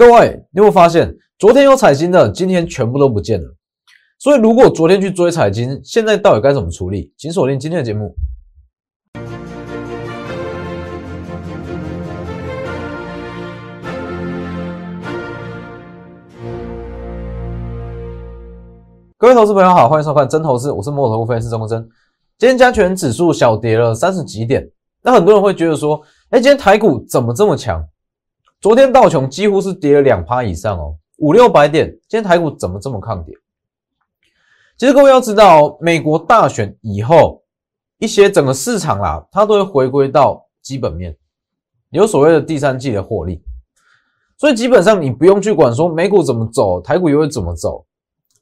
[0.00, 3.46] 各位，你有没有发现，昨天有彩金的，今天全部都不见了？
[4.18, 7.12] 所以，如果昨天去追彩金，现在到底该怎么处理？
[7.18, 8.14] 请锁定今天的节目。
[19.18, 21.86] 各位投资朋友好，欢迎收看真投资，我是摩头分析师钟真。
[22.38, 24.66] 今天加权指数小跌了三十几点，
[25.02, 27.86] 那很多人会觉得说，哎，今天台股怎么这么强？
[28.60, 31.90] 昨天道琼几乎是跌了两趴以上哦，五六百点。
[32.08, 33.34] 今天台股怎么这么抗跌？
[34.76, 37.42] 其实各位要知道，美国大选以后，
[37.96, 41.16] 一些整个市场啦，它都会回归到基本面，
[41.88, 43.42] 有所谓的第三季的获利，
[44.36, 47.86] 所以基本上你不用去管说美股怎么走，台股又会怎么走。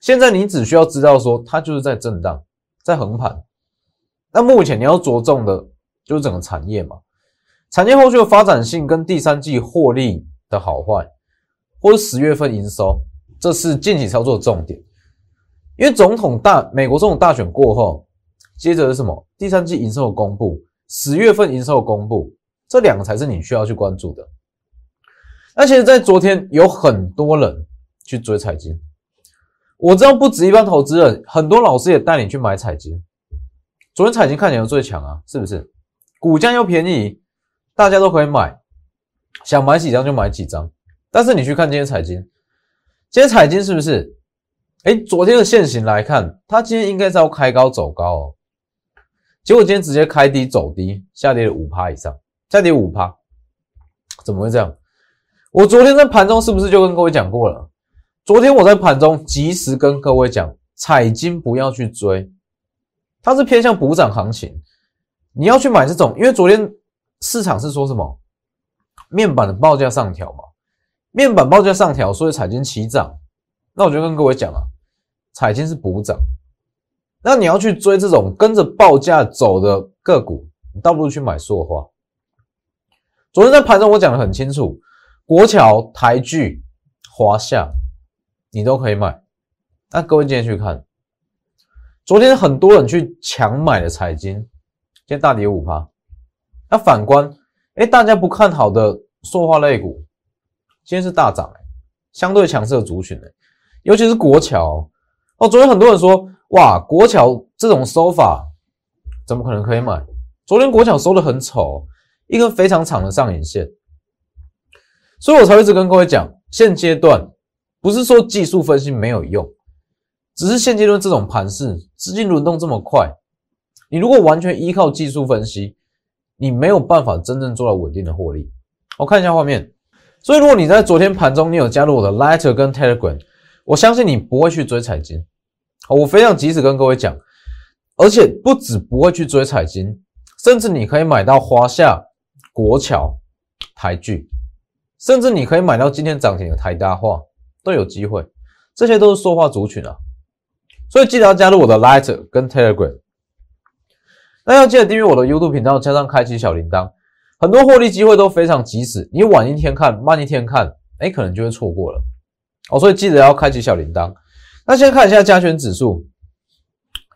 [0.01, 2.43] 现在你只需要知道说，它就是在震荡，
[2.83, 3.41] 在横盘。
[4.33, 5.65] 那目前你要着重的
[6.05, 6.97] 就是整个产业嘛，
[7.71, 11.07] 产业后续的发展性跟第三季获利的好坏，
[11.81, 13.01] 或者十月份营收，
[13.39, 14.79] 这是近期操作的重点。
[15.77, 18.07] 因为总统大美国总统大选过后，
[18.59, 19.27] 接着是什么？
[19.37, 22.33] 第三季营收的公布，十月份营收的公布，
[22.69, 24.27] 这两个才是你需要去关注的。
[25.55, 27.67] 而且在昨天有很多人
[28.05, 28.81] 去追彩金。
[29.77, 33.01] 我知道不止一般投资人，很多老师也带你去买彩金。
[33.95, 35.71] 昨天彩金看起来最强啊，是不是？
[36.19, 37.21] 股价又便宜，
[37.79, 38.61] 大家都可以买，
[39.45, 40.69] 想买几张就买几张。
[41.13, 42.17] 但是你去看今天彩金，
[43.09, 44.13] 今天彩金是不是？
[44.83, 48.35] 哎，昨天的现形来看，它今天应该是要开高走高哦，
[49.45, 52.13] 结果今天直接开低走低，下跌了五趴以上，
[52.51, 53.15] 下跌五趴，
[54.25, 54.75] 怎么会这样？
[55.53, 57.71] 我昨天在盘中是不是就跟各位讲过了？
[58.25, 62.29] 昨天我在盘中及时跟各位讲，彩金不要去追，
[63.23, 64.61] 它是偏向补涨行情，
[65.33, 66.69] 你要去买这种，因为昨天
[67.21, 68.19] 市场是说什么
[69.11, 70.45] 面板的报价上调嘛，
[71.11, 73.19] 面板报价上调，所以彩金起涨，
[73.75, 74.63] 那我就跟各位讲啊，
[75.33, 76.19] 彩金是补涨，
[77.23, 81.89] 那你要去追这种跟着报价走的个股，你倒不如去买塑化。
[83.33, 84.81] 昨天在盘中我讲的很清楚，
[85.25, 86.63] 国桥、台剧、
[87.11, 87.73] 华夏。
[88.51, 89.23] 你都可以买，
[89.91, 90.83] 那各位今天去看，
[92.07, 95.87] 昨天很多人去抢买的彩金，今天大跌五趴。
[96.71, 97.31] 那反观，
[97.75, 100.03] 哎，大家不看好的塑化类股，
[100.85, 101.61] 今天是大涨，哎，
[102.13, 103.29] 相对强势的族群，哎，
[103.83, 104.89] 尤其是国桥
[105.39, 105.49] 哦。
[105.49, 108.47] 昨天很多人说，哇，国桥这种收法
[109.27, 110.05] 怎么可能可以买？
[110.47, 111.87] 昨天国桥收的很丑，
[112.27, 113.69] 一根非常长的上影线，
[115.21, 117.31] 所以我才一直跟各位讲，现阶段。
[117.81, 119.49] 不是说技术分析没有用，
[120.35, 123.09] 只是现阶段这种盘势，资金轮动这么快，
[123.89, 125.77] 你如果完全依靠技术分析，
[126.39, 128.51] 你没有办法真正做到稳定的获利。
[128.97, 129.71] 我看一下画面，
[130.23, 133.21] 所以如果你在昨天盘中你有加入我的 Lighter 跟 Telegram，
[133.65, 135.23] 我相信你不会去追彩金。
[135.89, 137.15] 我非常及时跟各位讲，
[137.97, 140.03] 而且不止不会去追彩金，
[140.43, 142.03] 甚至你可以买到华夏、
[142.53, 143.19] 国桥、
[143.75, 144.31] 台剧，
[144.99, 147.21] 甚至你可以买到今天涨停的台大化。
[147.65, 148.25] 都有机会，
[148.75, 149.95] 这些都是说话族群啊，
[150.89, 152.99] 所以记得要加入我的 Lighter 跟 Telegram。
[154.49, 156.91] 那要记得订阅我的 YouTube 频道，加上开启小铃铛，
[157.39, 159.07] 很多获利机会都非常及时。
[159.13, 162.03] 你晚一天看，慢一天看，哎，可能就会错过了
[162.71, 162.81] 哦。
[162.81, 164.11] 所以记得要开启小铃铛。
[164.67, 166.07] 那先看一下加权指数，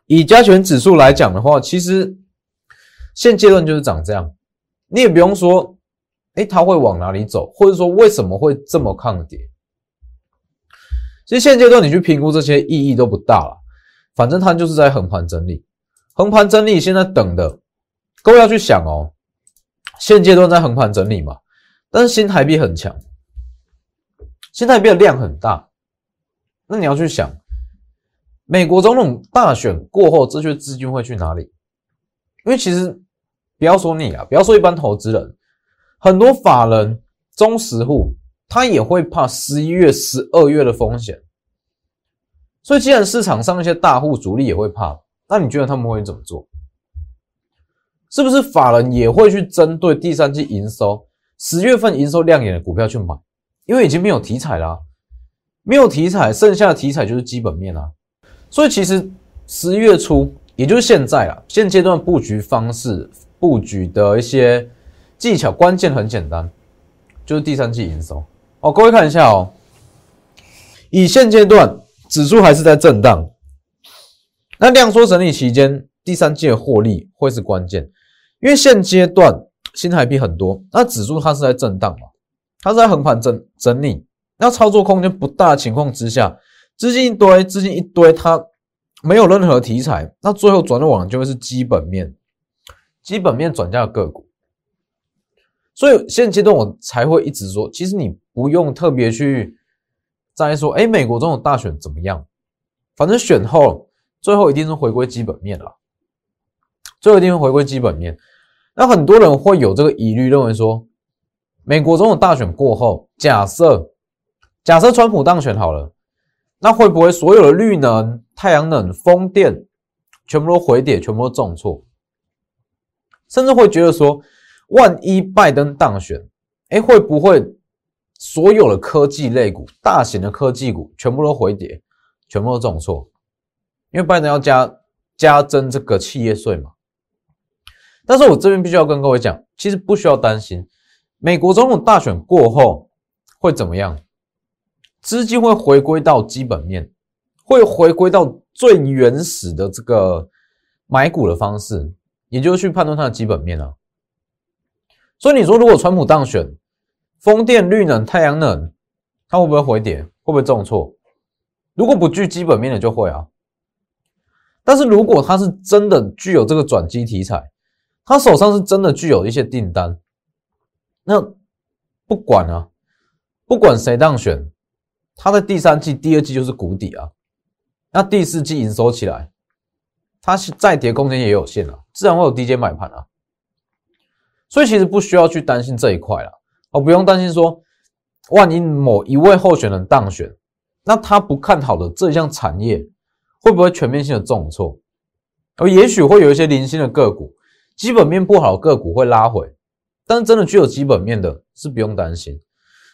[0.05, 2.15] 以加权指数来讲的话，其实
[3.15, 4.31] 现阶段就是涨这样，
[4.89, 5.75] 你也不用说，
[6.35, 9.39] 哎，它会往哪里走，或者说为什么会这么抗跌。
[11.25, 13.57] 其实现阶段你去评估这些意义都不大了，
[14.15, 15.65] 反正它就是在横盘整理，
[16.13, 17.59] 横盘整理现在等的，
[18.23, 19.13] 各位要去想哦，
[19.99, 21.39] 现阶段在横盘整理嘛，
[21.91, 22.95] 但是新台币很强，
[24.53, 25.69] 新台币的量很大，
[26.67, 27.35] 那你要去想，
[28.45, 31.43] 美国总统大选过后这些资金会去哪里？
[32.45, 32.91] 因为其实
[33.59, 35.37] 不要说你啊，不要说一般投资人，
[35.99, 37.03] 很多法人、
[37.37, 38.15] 中实户。
[38.55, 41.19] 他也会怕十一月、十二月的风险，
[42.63, 44.95] 所以既然市场上一些大户主力也会怕，
[45.29, 46.47] 那你觉得他们会怎么做？
[48.11, 51.07] 是不是法人也会去针对第三季营收、
[51.39, 53.15] 十月份营收亮眼的股票去买？
[53.65, 54.79] 因为已经没有题材啦，
[55.63, 57.91] 没有题材，剩下的题材就是基本面啦。
[58.51, 59.09] 所以其实
[59.47, 63.09] 十一月初，也就是现在啦，现阶段布局方式、
[63.39, 64.69] 布局的一些
[65.17, 66.51] 技巧，关键很简单，
[67.25, 68.23] 就是第三季营收。
[68.61, 69.51] 哦，各位看一下哦，
[70.91, 71.75] 以现阶段
[72.11, 73.27] 指数还是在震荡，
[74.63, 77.83] 那量缩整理期间，第三季的获利会是关键，
[78.39, 79.45] 因为现阶段
[79.75, 82.07] 新台币很多，那指数它是在震荡嘛，
[82.61, 84.07] 它是在横盘整整理，
[84.37, 86.39] 那操作空间不大的情况之下，
[86.77, 88.41] 资金一堆，资金一堆，它
[89.03, 92.15] 没有任何题材，那最后转的往就会是基本面，
[93.03, 94.29] 基本面转嫁个股。
[95.75, 99.57] 所以现阶段我才会一直说，其实你不用特别去
[100.37, 102.25] 在意说，哎，美国这种大选怎么样？
[102.95, 103.89] 反正选后
[104.23, 105.77] 最后一定是回归基本面了，
[107.01, 108.17] 最后一定会回归基本面。
[108.75, 110.87] 那很多人会有这个疑虑，认为说，
[111.65, 113.91] 美国总统大选过后，假设
[114.65, 115.93] 假设川普当选好了，
[116.61, 119.67] 那会不会所有的绿能、太阳能、风电
[120.29, 121.85] 全部都回跌，全部都重挫？
[123.29, 124.23] 甚至会觉得说，
[124.69, 126.25] 万一拜登当选，
[126.69, 127.45] 哎，会不会
[128.19, 131.83] 所有的科技类股、大型的科技股全部都回跌，
[132.29, 133.09] 全部都重挫？
[133.93, 134.79] 因为拜登要加
[135.17, 136.73] 加征这个企业税嘛。
[138.05, 140.67] 但是我这边必须要跟各位讲，其实不需要担心，
[141.19, 142.91] 美国总统大选过后
[143.39, 143.97] 会怎么样？
[145.01, 146.91] 资金会回归到基本面，
[147.45, 150.29] 会回归到最原始的这个
[150.87, 151.93] 买股的方式，
[152.29, 153.75] 也就是去判断它的基本面啊。
[155.19, 156.53] 所以你说，如果川普当选，
[157.21, 158.73] 风电、绿能、太阳能，
[159.29, 160.03] 它会不会回跌？
[160.03, 160.93] 会不会重挫？
[161.75, 163.27] 如果不具基本面的就会啊。
[164.65, 167.51] 但是如果它是真的具有这个转机题材，
[168.05, 169.99] 他手上是真的具有一些订单，
[171.05, 171.21] 那
[172.07, 172.69] 不管啊，
[173.47, 174.51] 不管谁当选，
[175.17, 177.11] 他的第三季、第二季就是谷底啊。
[177.91, 179.31] 那第四季营收起来，
[180.21, 183.07] 它是再跌空间也有限啊，自然会有低阶买盘啊。
[184.49, 186.31] 所以其实不需要去担心这一块了，
[186.71, 187.63] 哦，不用担心说，
[188.31, 190.35] 万一某一位候选人当选，
[190.85, 192.87] 那他不看好的这项产业
[193.43, 194.79] 会不会全面性的重挫？
[195.57, 197.35] 而也许会有一些零星的个股。
[197.75, 199.55] 基本面不好，个股会拉回，
[200.07, 202.39] 但是真的具有基本面的，是不用担心。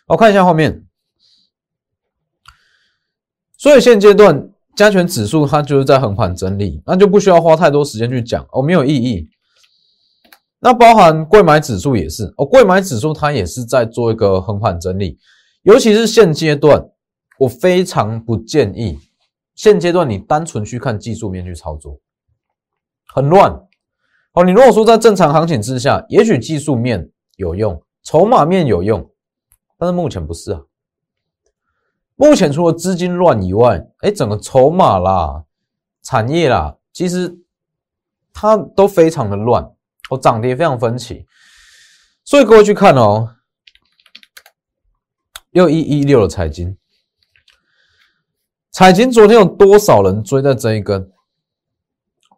[0.06, 0.87] 我看一下画面，
[3.56, 9.29] 所以现阶段加权指数它就是在横盘整理，那就不需要花太多时间去讲哦，没有意义。
[10.61, 15.19] 那包含贵买指数也是哦，贵买指数它也是在做一个横盘整理，
[15.62, 16.89] 尤其是现阶段，
[17.41, 18.99] 我非常不建议
[19.59, 21.99] 现阶段你单纯去看技术面去操作，
[23.13, 23.51] 很乱。
[24.35, 29.11] 哦，你如果说在正常行情之下，也许技术面有用，筹码面有用，
[29.77, 30.63] 但是目前不是啊。
[32.15, 35.45] 目前除了资金乱以外，哎，整个筹码啦、
[36.03, 37.41] 产业啦，其实
[38.33, 39.65] 它都非常的乱，
[40.09, 41.27] 哦，涨跌非常分歧。
[42.23, 43.35] 所以各位去看哦，
[45.51, 46.79] 六一一六的财经，
[48.70, 51.11] 彩金昨天有多少人追在这一根？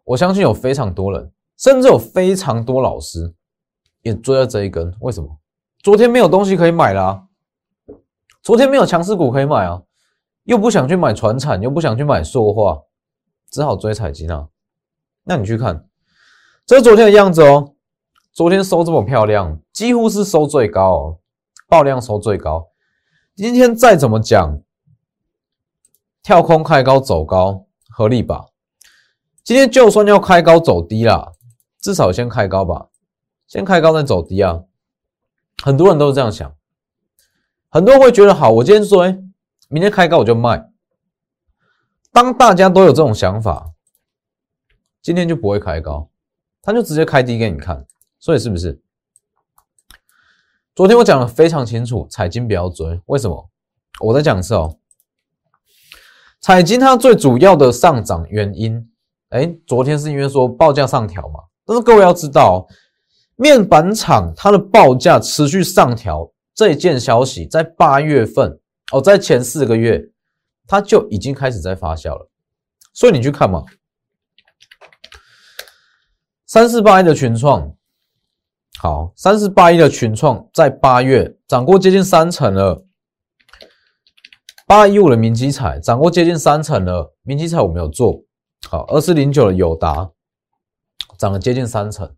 [0.03, 1.31] 我相信有非常多人。
[1.57, 3.35] 甚至有非常多老师
[4.01, 5.37] 也追了这一根，为什么？
[5.83, 7.27] 昨天没有东西可以买啦，
[8.41, 9.83] 昨天没有强势股可以买啊，
[10.45, 12.81] 又不想去买船产，又不想去买塑化，
[13.51, 14.47] 只好追彩金啊。
[15.23, 15.85] 那你去看，
[16.65, 17.75] 这是昨天的样子哦。
[18.33, 21.19] 昨天收这么漂亮，几乎是收最高哦，
[21.69, 22.69] 爆量收最高。
[23.35, 24.59] 今天再怎么讲，
[26.23, 28.47] 跳空开高走高，合理吧？
[29.43, 31.31] 今天就算要开高走低啦。
[31.79, 32.89] 至少先开高吧，
[33.47, 34.65] 先开高再走低啊！
[35.63, 36.55] 很多人都是这样想，
[37.69, 39.17] 很多人会觉得好，我今天说，哎，
[39.67, 40.69] 明天开高我就卖。
[42.11, 43.71] 当大家都有这种想法，
[45.01, 46.11] 今天就不会开高，
[46.61, 47.87] 他就直接开低给你看。
[48.19, 48.79] 所以是不是？
[50.75, 53.49] 昨天我讲的非常清楚，彩金不要追，为什么？
[54.01, 54.77] 我再讲一次哦，
[56.41, 58.89] 彩金它最主要的上涨原因，
[59.29, 61.39] 哎，昨天是因为说报价上调嘛。
[61.63, 62.67] 但是各位要知道，
[63.35, 68.59] 面板厂它的报价持续上调这一件消息，在八月份
[68.91, 70.01] 哦，在前四个月，
[70.67, 72.27] 它就已经开始在发酵了。
[72.91, 73.63] 所以你去看嘛，
[76.47, 77.71] 三四八一的群创，
[78.79, 82.83] 好，三四八一的群创在八月涨过接近三成了。
[84.71, 88.23] 八一五的明基彩涨过接近三成了，明基彩我没有做
[88.69, 90.09] 好，二四零九的友达。
[91.17, 92.09] 涨了接近三成，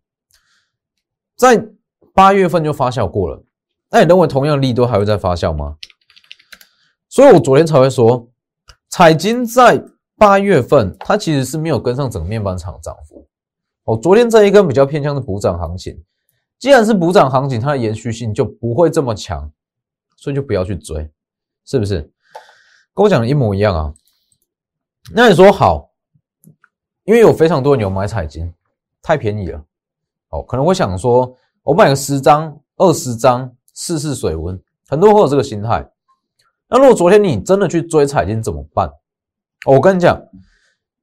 [1.36, 1.68] 在
[2.14, 3.44] 八月份就发酵过了。
[3.90, 5.78] 那你认为同样力度还会再发酵吗？
[7.10, 8.30] 所以我昨天才会说，
[8.88, 9.84] 彩金在
[10.16, 13.28] 八月份它其实是没有跟上整个面板厂涨幅。
[13.86, 16.00] 哦，昨天这一根比较偏向的补涨行情，
[16.60, 19.52] 既然是补涨行情，它的延续性就不会这么强，
[20.18, 21.12] 所以就不要去追，
[21.66, 22.14] 是不是？
[22.94, 23.94] 跟我讲的一模一样啊。
[25.14, 25.92] 那你说好，
[27.04, 28.54] 因为有非常多人有买彩金。
[29.06, 29.62] 太便宜了，
[30.30, 34.58] 哦，可能会想说，我买个十张、二十张试试水温，
[34.88, 35.86] 很多人会有这个心态。
[36.70, 38.90] 那如果昨天你真的去追彩金怎么办？
[39.66, 40.18] 我跟你讲，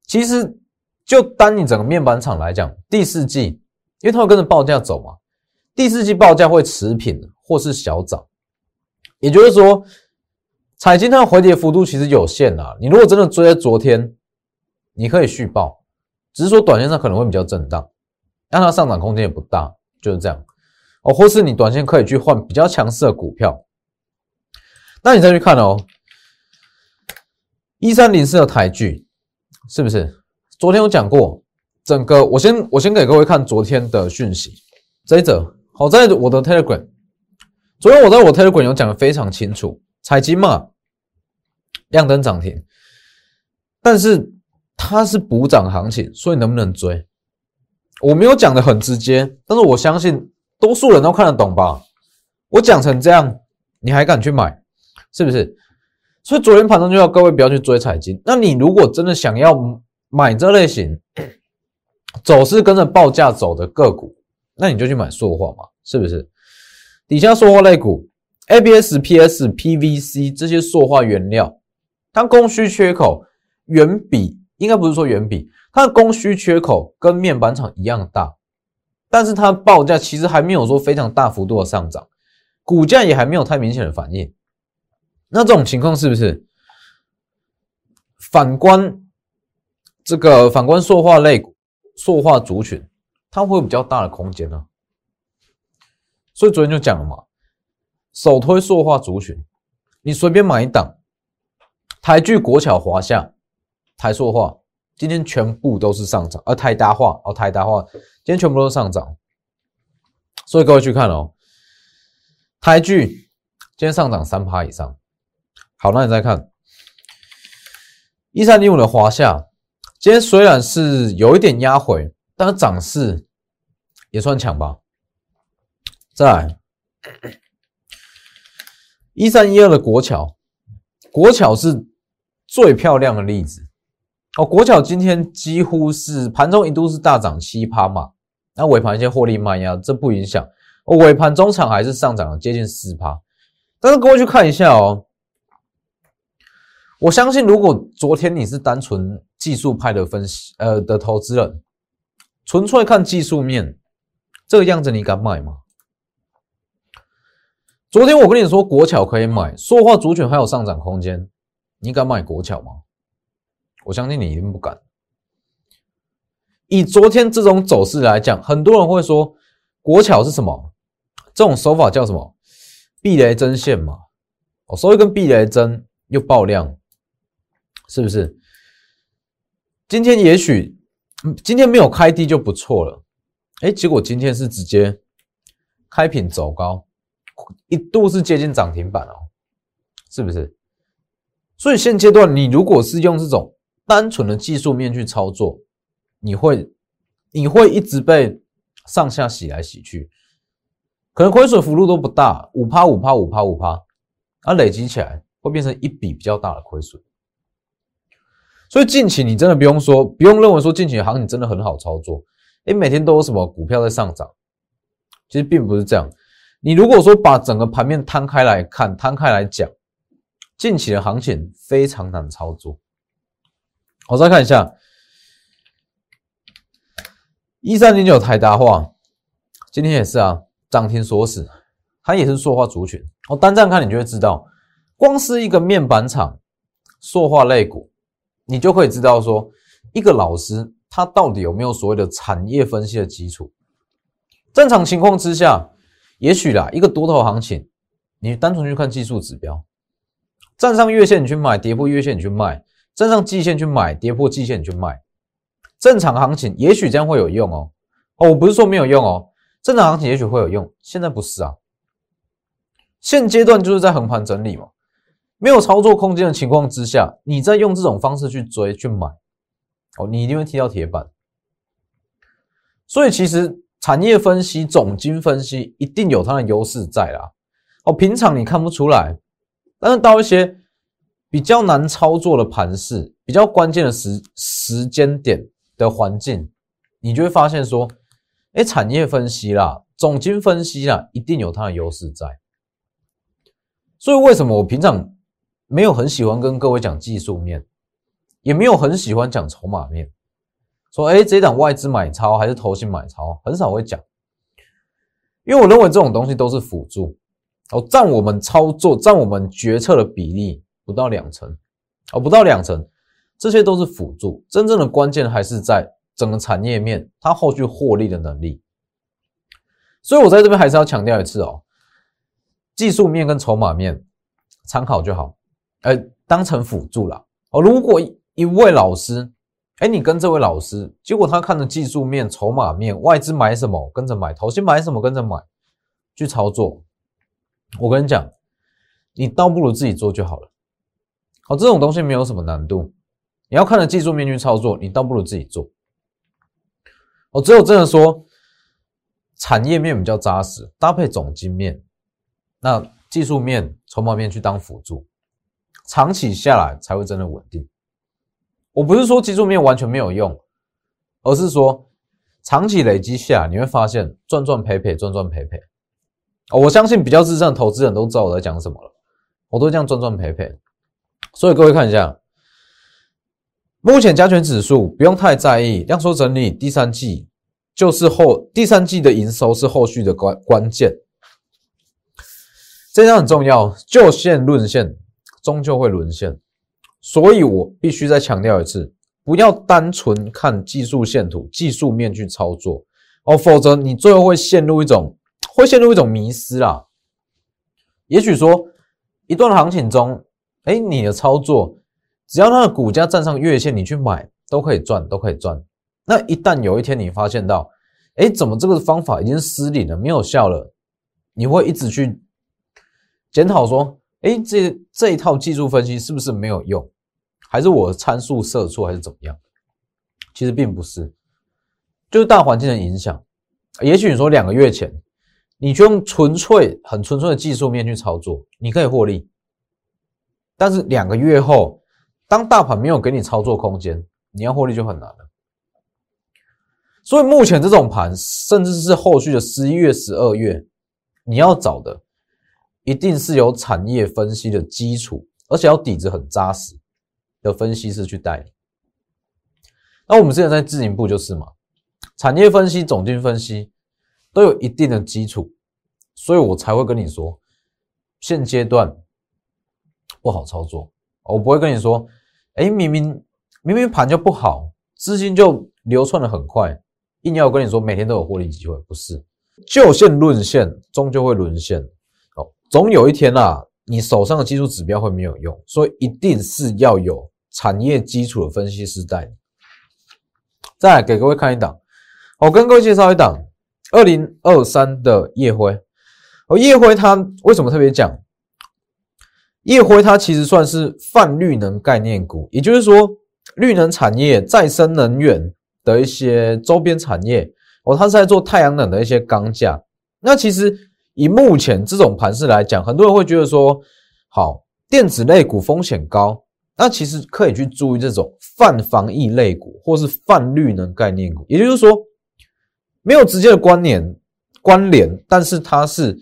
[0.07, 0.51] 其实
[1.05, 3.61] 就单你整个面板厂来讲，第四季，
[4.01, 5.15] 因为它会跟着报价走嘛，
[5.75, 8.25] 第四季报价会持平或是小涨，
[9.19, 9.85] 也就是说，
[10.81, 12.75] 彩金它的回跌幅度其实有限啊。
[12.81, 14.17] 你如果真的追在昨天，
[14.95, 15.85] 你可以续报，
[16.33, 17.87] 只是说短线上可能会比较震荡，
[18.49, 19.71] 让它上涨空间也不大，
[20.01, 20.43] 就是这样
[21.03, 21.13] 哦。
[21.13, 23.63] 或是你短线可以去换比较强势的股票，
[25.03, 25.79] 那你再去看哦。
[27.79, 29.07] 一三零四的台剧
[29.69, 30.19] 是不是？
[30.59, 31.43] 昨天有讲过，
[31.85, 34.55] 整个我先我先给各位看昨天的讯息，
[35.05, 36.89] 这一则好在我的 Telegram，
[37.79, 40.70] 昨天我在我 Telegram 有讲的非常清楚，彩金嘛，
[41.91, 42.65] 亮灯涨停，
[43.81, 44.29] 但是
[44.77, 47.07] 它是补涨行情，所以能不能追？
[48.03, 51.81] 我没有讲的很直接，但是我相信多数人都看得懂吧？
[52.49, 53.39] 我讲成这样，
[53.81, 54.61] 你还敢去买？
[55.13, 55.57] 是不是？
[56.23, 58.21] 所以昨天盘中就要各位不要去追彩金。
[58.25, 59.55] 那你如果真的想要
[60.09, 60.99] 买这类型
[62.23, 64.15] 走势跟着报价走的个股，
[64.55, 66.29] 那你就去买塑化嘛，是不是？
[67.09, 68.09] 底下塑化类股
[68.47, 71.60] ，ABS、PS、PVC 这些塑化原料，
[72.13, 73.25] 它供需缺口
[73.67, 78.35] 远比应该不是说远比它的供需缺口跟面板厂一样大，
[79.09, 82.09] 但是它报价其实还没有说非常大幅度的上涨，
[82.63, 84.35] 股价也还没有太明显的反应。
[85.29, 86.45] 那这种情况是不是
[88.33, 89.01] 反观
[90.03, 91.55] 这个反观塑化类股、
[91.97, 92.85] 塑化族群，
[93.31, 94.67] 它会有比较大的空间呢？
[96.35, 97.25] 所以昨天就讲了嘛，
[98.13, 99.45] 首推塑化族群，
[100.03, 100.97] 你随便买一档，
[102.01, 103.33] 台剧、国巧、华夏、
[103.97, 104.57] 台塑化，
[104.97, 109.17] 今天全部都是上涨，而台达化哦，台达化今天全部都是上涨，
[110.47, 111.35] 所以各位去看哦，
[112.61, 113.31] 台剧
[113.77, 114.97] 今天上涨三趴以上。
[115.77, 116.51] 好，那你再看
[118.33, 119.47] 一三零五的华夏，
[119.99, 123.27] 今天虽然是有一点压回，但是涨势
[124.11, 124.79] 也算强吧。
[126.15, 126.59] 再来
[129.15, 130.37] 一三一二的国桥，
[131.11, 131.87] 国桥是
[132.51, 133.65] 最漂亮的例子
[134.37, 134.45] 哦。
[134.45, 138.11] 国桥今天几乎是盘中一度是大涨七趴嘛，
[138.57, 140.45] 那尾盘一些获利卖压，这不影响。
[140.87, 143.21] 尾盘中场还是上涨了接近四趴，
[143.79, 145.07] 但是各位去看一下哦。
[146.99, 151.63] 我相信，如果昨天你是单纯技术派的分析，呃的投资人，
[152.45, 153.79] 纯粹看技术面，
[154.49, 155.59] 这个样子你敢买吗？
[157.89, 161.29] 昨天我跟你说国巧可以买，说话主权还有上涨空间，
[161.81, 162.83] 你敢买国巧吗？
[163.85, 164.81] 我相信你一定不敢。
[166.67, 169.35] 以昨天这种走势来讲，很多人会说
[169.83, 170.73] 国巧是什么？
[171.35, 172.37] 这种手法叫什么？
[173.03, 173.99] 避雷针线嘛。
[174.67, 176.77] 我收一根避雷针又爆量。
[177.89, 178.39] 是不是？
[179.89, 180.79] 今天也许，
[181.43, 183.03] 今天没有开低就不错了。
[183.63, 185.01] 哎，结果今天是直接
[185.89, 186.87] 开平走高，
[187.67, 189.15] 一度是接近涨停板哦，
[190.09, 190.57] 是不是？
[191.61, 193.55] 所以现阶段你如果是用这种
[193.87, 195.59] 单纯的技术面去操作，
[196.19, 196.73] 你会
[197.33, 198.41] 你会一直被
[198.87, 200.09] 上下洗来洗去，
[201.13, 203.79] 可能亏损幅度都不大，五趴五趴五趴五趴，
[204.45, 206.99] 啊，累积起来会变成一笔比较大的亏损。
[208.71, 212.25] 所以近期你真的不用说，不用认为说近期的行情真的很好操作，
[212.65, 214.27] 哎，每天都有什么股票在上涨，
[215.29, 216.09] 其实并不是这样。
[216.61, 219.69] 你如果说把整个盘面摊开来看，摊开来讲，
[220.61, 222.79] 近期的行情非常难操作。
[224.09, 224.71] 我再看一下，
[227.61, 228.93] 一三零九台达化，
[229.73, 230.39] 今天也是啊，
[230.69, 231.49] 涨停锁死，
[232.03, 233.03] 它也是塑化族群。
[233.31, 234.47] 我单站看，你就会知道，
[234.99, 236.39] 光是一个面板厂，
[237.01, 237.91] 塑化类股。
[238.45, 239.51] 你就可以知道说，
[239.95, 243.51] 一个老师他到底有没有所谓的产业分析的基础？
[244.53, 245.67] 正常情况之下，
[246.19, 247.67] 也许啦，一个多头行情，
[248.19, 249.65] 你单纯去看技术指标，
[250.61, 252.63] 站上月线你去买，跌破月线你去卖，
[252.95, 255.01] 站上季线去买，跌破季线你去卖。
[255.79, 257.71] 正常行情也许这样会有用哦，
[258.17, 259.31] 哦，我不是说没有用哦，
[259.63, 261.55] 正常行情也许会有用，现在不是啊，
[263.01, 264.69] 现阶段就是在横盘整理嘛。
[265.39, 269.07] 没有操作空间的情况之下，你再用这种方式去追去买，
[269.97, 271.09] 哦，你一定会踢到铁板。
[272.87, 277.33] 所以其实产业分析、总金分析一定有它的优势在啦。
[277.85, 279.17] 哦，平常你看不出来，
[279.81, 280.57] 但是到一些
[281.29, 285.45] 比较难操作的盘势、比较关键的时时间点
[285.77, 286.53] 的环境，
[287.01, 287.91] 你就会发现说，
[288.53, 292.39] 哎，产业分析啦、总金分析啦，一定有它的优势在。
[293.99, 295.13] 所以为什么我平常？
[295.73, 297.65] 没有很喜欢跟各位讲技术面，
[298.43, 300.11] 也没有很喜欢讲筹码面，
[300.91, 304.01] 说哎，这档外资买超还是投信买超，很少会讲，
[305.45, 307.17] 因为我认为这种东西都是辅助，
[307.73, 311.57] 哦，占我们操作、占我们决策的比例不到两成，
[312.13, 312.85] 哦，不到两成，
[313.39, 318.61] 这些都是辅助，真正的关键还是在整个产业面它后续获利的能力。
[320.03, 321.63] 所以我在这边还是要强调一次哦，
[322.75, 324.05] 技术面跟筹码面
[324.67, 325.37] 参考就好，
[325.83, 325.97] 呃，
[326.27, 327.61] 当成辅助了哦。
[327.61, 328.01] 如果
[328.35, 329.31] 一位老师，
[329.79, 335.37] 哎，你跟这位老师，结果他看的技术面、筹码面、外资买什么跟着买，投先买什么跟着买
[336.15, 336.83] 去操作，
[337.79, 338.29] 我跟你讲，
[339.13, 340.51] 你倒不如自己做就好了。
[341.43, 342.93] 好，这种东西没有什么难度，
[343.49, 345.71] 你要看着技术面去操作，你倒不如自己做。
[347.31, 348.27] 我只有真的说。
[349.43, 351.83] 产业面比较扎实，搭配总经面，
[352.61, 355.07] 那技术面、筹码面去当辅助，
[355.89, 357.67] 长期下来才会真的稳定。
[358.73, 360.39] 我不是说技术面完全没有用，
[361.23, 361.89] 而是说
[362.43, 365.59] 长期累积下，你会发现赚赚赔赔，赚赚赔赔。
[366.51, 368.93] 哦我相信比较资深的投资人都知道我在讲什么了，
[369.49, 370.51] 我都这样赚赚赔赔。
[371.35, 372.19] 所以各位看一下，
[373.81, 377.27] 目前加权指数不用太在意，量缩整理第三季。
[377.73, 380.93] 就是后第三季的营收是后续的关关键，
[382.93, 383.75] 这张很重要。
[383.87, 384.95] 就线论线，
[385.43, 386.37] 终究会沦陷，
[387.01, 388.93] 所以我必须再强调一次，
[389.25, 392.85] 不要单纯看技术线图、技术面去操作
[393.25, 395.17] 哦，否则你最后会陷入一种
[395.61, 396.87] 会陷入一种迷失啦。
[398.07, 398.67] 也许说
[399.27, 400.25] 一段行情中，
[400.65, 401.79] 哎，你的操作
[402.27, 405.63] 只要它的股价站上月线，你去买都可以赚，都可以赚。
[406.05, 407.71] 那一旦有一天你发现到，
[408.15, 410.73] 哎，怎么这个方法已经失灵了，没有效了，
[411.35, 412.21] 你会一直去
[413.31, 416.91] 检讨说，哎，这这一套技术分析是不是没有用，
[417.49, 419.37] 还是我参数设错，还是怎么样？
[420.35, 421.13] 其实并不是，
[422.11, 423.23] 就是大环境的影响。
[423.83, 424.93] 也许你说两个月前，
[425.63, 429.29] 你就用纯粹、很纯粹的技术面去操作，你可以获利，
[430.57, 431.83] 但是两个月后，
[432.27, 435.31] 当大盘没有给你操作空间，你要获利就很难了。
[437.03, 440.65] 所以目前这种盘，甚至是后续的十一月、十二月，
[441.25, 442.01] 你要找的
[442.85, 446.75] 一定是有产业分析的基础，而且要底子很扎实
[447.43, 448.51] 的分析师去带你。
[450.09, 451.49] 那我们之前在自营部就是嘛，
[452.17, 453.71] 产业分析、总经分析
[454.33, 455.51] 都有一定的基础，
[456.15, 457.41] 所以我才会跟你说，
[458.21, 458.97] 现阶段
[460.23, 460.91] 不好操作。
[461.25, 462.07] 我不会跟你说，
[462.55, 463.23] 哎，明明
[463.63, 466.81] 明明盘就不好，资金就流窜的很快。
[467.23, 469.23] 硬要跟你说每天都有获利机会，不是
[469.67, 471.81] 就线论线，终究会沦陷。
[472.37, 479.33] 哦，总有一天啊，你手上的技术指标会没有用，所以一定是要有产业基础的分析师带你。
[480.79, 481.79] 再给各位看一档，
[482.39, 483.37] 我跟各位介绍一档
[483.93, 485.79] 二零二三的夜辉。
[486.49, 488.19] 哦，夜辉它为什么特别讲？
[489.63, 493.09] 夜辉它其实算是泛绿能概念股，也就是说，
[493.57, 495.53] 绿能产业、再生能源。
[495.83, 497.51] 的一些周边产业，
[497.85, 499.83] 哦，它是在做太阳能的一些钢架。
[500.21, 500.71] 那其实
[501.15, 503.81] 以目前这种盘势来讲，很多人会觉得说，
[504.29, 506.45] 好，电子类股风险高，
[506.77, 511.47] 那其实可以去注意这种泛防疫类股，或是泛绿能概念股。
[511.49, 511.99] 也就是说，
[513.03, 514.17] 没有直接的关联
[514.63, 516.19] 关联，但是它是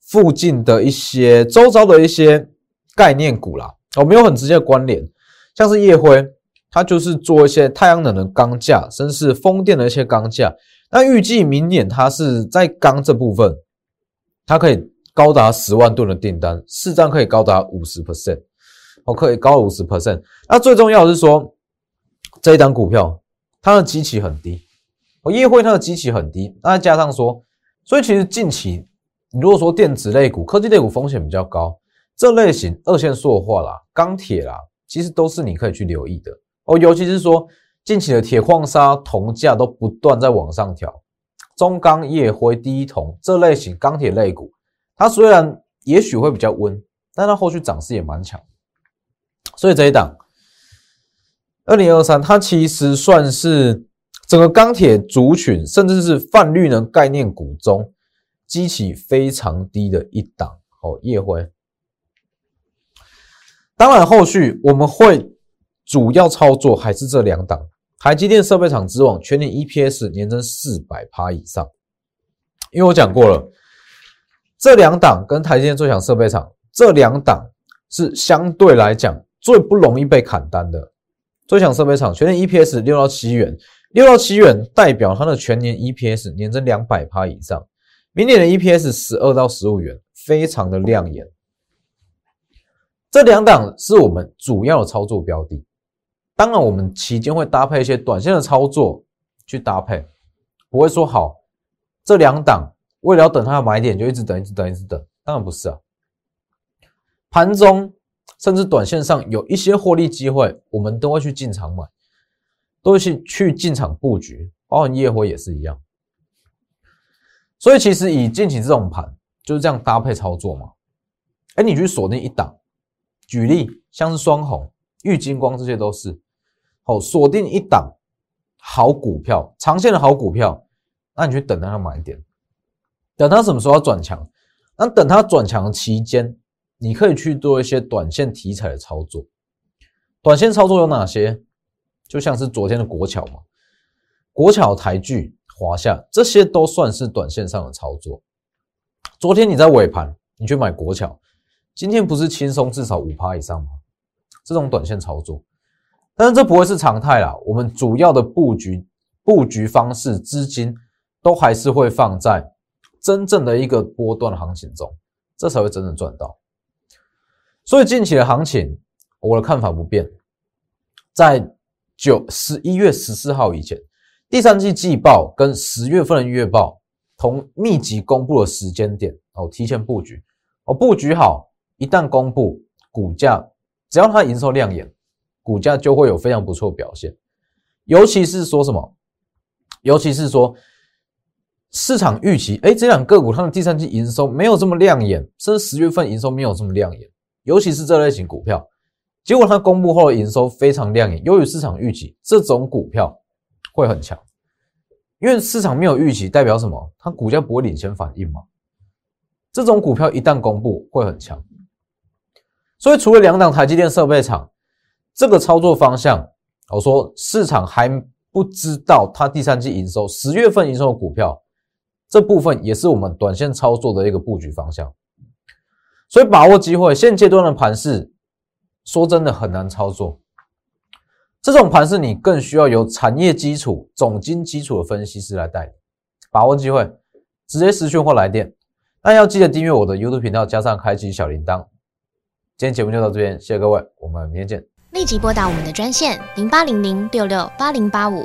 [0.00, 2.48] 附近的一些周遭的一些
[2.94, 5.08] 概念股啦，哦，没有很直接的关联，
[5.54, 6.26] 像是夜辉。
[6.68, 10.54] 它就是做一些太阳能的钢架，甚至风电的一些钢架。
[10.90, 13.56] 那预计明年它是在钢这部分，
[14.44, 18.42] 它可以高达十万吨的订单，市占可以高达五十 percent，
[19.06, 20.20] 哦，可以高五十 percent。
[20.50, 21.54] 那最重要的是说，
[22.42, 23.22] 这一档股票
[23.62, 24.65] 它的基期很低，
[25.30, 27.42] 业会它的基期很低，那再加上说，
[27.84, 28.86] 所以其实近期
[29.32, 31.78] 你如果说电子类股、科技类股风险比较高，
[32.16, 36.30] 这类型二线塑化啦、钢铁啦，其实都是你可以去留意的。
[36.64, 37.46] 哦，尤其是说
[37.84, 41.02] 近期的铁矿砂、铜价都不断在往上调，
[41.56, 44.50] 中钢、夜辉、第一铜这类型钢铁类股，
[44.96, 46.82] 它虽然也许会比较温，
[47.14, 48.40] 但它后续涨势也蛮强。
[49.56, 50.16] 所以这一档
[51.64, 53.85] 二零二三，它其实算是
[54.26, 57.92] 整个钢铁族群，甚至是泛绿能概念股中
[58.46, 60.58] 激起非常低的一档。
[60.82, 61.48] 哦，夜辉。
[63.76, 65.32] 当然，后续我们会。
[65.88, 67.64] 主要操作还是这两档，
[68.00, 71.64] 台积电设备厂之网全年 EPS 年增四百趴以上。
[72.72, 73.48] 因为我讲过了，
[74.58, 77.48] 这两档跟台积电最强设备厂这两档
[77.88, 80.92] 是相对来讲最不容易被砍单的。
[81.46, 83.56] 最强设备厂全年 EPS 六到七元，
[83.96, 87.66] 六到七元代表它的全年 EPS 年增两百趴以上，
[88.12, 91.26] 明年的 EPS 十二到十五元，非常的亮眼。
[93.10, 95.64] 这两档是我们主要的操作标的，
[96.34, 99.02] 当然我们期间会搭配一些短线的操作
[99.46, 100.06] 去搭配，
[100.68, 101.34] 不会说好
[102.04, 105.78] 这两档为了要等它的买点就一直等一直等一直等，当然不是啊，
[107.30, 107.90] 盘中。
[108.40, 111.84] 甚至短线上有一些获利机会，我们都会去进场买，
[112.86, 115.76] 都是去进场布局，包含夜辉也是一样。
[117.58, 120.70] 所以其实以近期这种盘就是这样搭配操作嘛。
[121.56, 122.56] 哎，你去锁定一档，
[123.26, 124.72] 举例像是双红、
[125.02, 126.16] 玉金光这些都是，
[126.84, 127.92] 好锁定一档
[128.56, 130.64] 好股票，长线的好股票，
[131.16, 132.22] 那你去等它买点，
[133.16, 134.30] 等它什么时候要转强，
[134.78, 136.38] 那等它转强期间。
[136.78, 139.26] 你可以去做一些短线题材的操作，
[140.22, 141.42] 短线操作有哪些？
[142.08, 143.40] 就像是昨天的国桥嘛，
[144.32, 148.20] 国桥、台剧、华夏这些都算是短线上的操作。
[149.18, 151.18] 昨天你在尾盘你去买国桥，
[151.74, 153.68] 今天不是轻松至少五趴以上吗？
[154.44, 155.42] 这种短线操作，
[156.14, 157.36] 但是这不会是常态啦。
[157.44, 158.86] 我们主要的布局
[159.24, 160.72] 布局方式，资金
[161.20, 162.48] 都还是会放在
[163.00, 164.94] 真正的一个波段行情中，
[165.36, 166.38] 这才会真正赚到。
[167.64, 168.78] 所以近期的行情，
[169.18, 170.08] 我的看法不变。
[171.12, 171.55] 在
[171.96, 173.78] 九十一月十四号以前，
[174.28, 176.80] 第三季季报跟十月份的月报
[177.16, 180.22] 同密集公布的时间点哦，提前布局
[180.64, 183.44] 哦，布局好，一旦公布，股价
[183.88, 184.92] 只要它营收亮眼，
[185.42, 187.16] 股价就会有非常不错表现。
[187.84, 188.94] 尤其是说什么？
[189.82, 190.54] 尤其是说
[191.70, 197.08] 市场预期，哎，这两个股它的第三季营收没有这么亮眼，甚至十月份营收没有这么亮眼。
[197.44, 198.68] 尤其是这类型股票，
[199.26, 203.20] 结果它公布后的营收非常亮眼，由于市场预期，这种股票
[203.74, 204.16] 会很强。
[205.18, 206.92] 因为市场没有预期，代表什么？
[206.96, 208.42] 它股价不会领先反应嘛？
[209.52, 211.42] 这种股票一旦公布会很强。
[212.78, 214.48] 所以除了两档台积电设备厂
[215.12, 216.24] 这个操作方向，
[216.72, 217.88] 我说市场还
[218.30, 221.42] 不知道它第三季营收十月份营收的股票
[222.08, 224.94] 这部分，也是我们短线操作的一个布局方向。
[226.08, 228.12] 所以把握机会，现阶段的盘势，
[228.86, 230.18] 说真的很难操作。
[231.42, 235.72] 这种盘是你更需要有产业基础、总经基础的分析师来带你
[236.30, 236.90] 把握机会，
[237.46, 238.52] 直接私讯或来电。
[239.02, 241.64] 那要记得订阅我的 YouTube 频道，加上开启小铃铛。
[242.56, 244.64] 今天节目就到这边，谢谢各位，我们明天见。
[244.92, 248.24] 立即拨打我们的专线零八零零六六八零八五。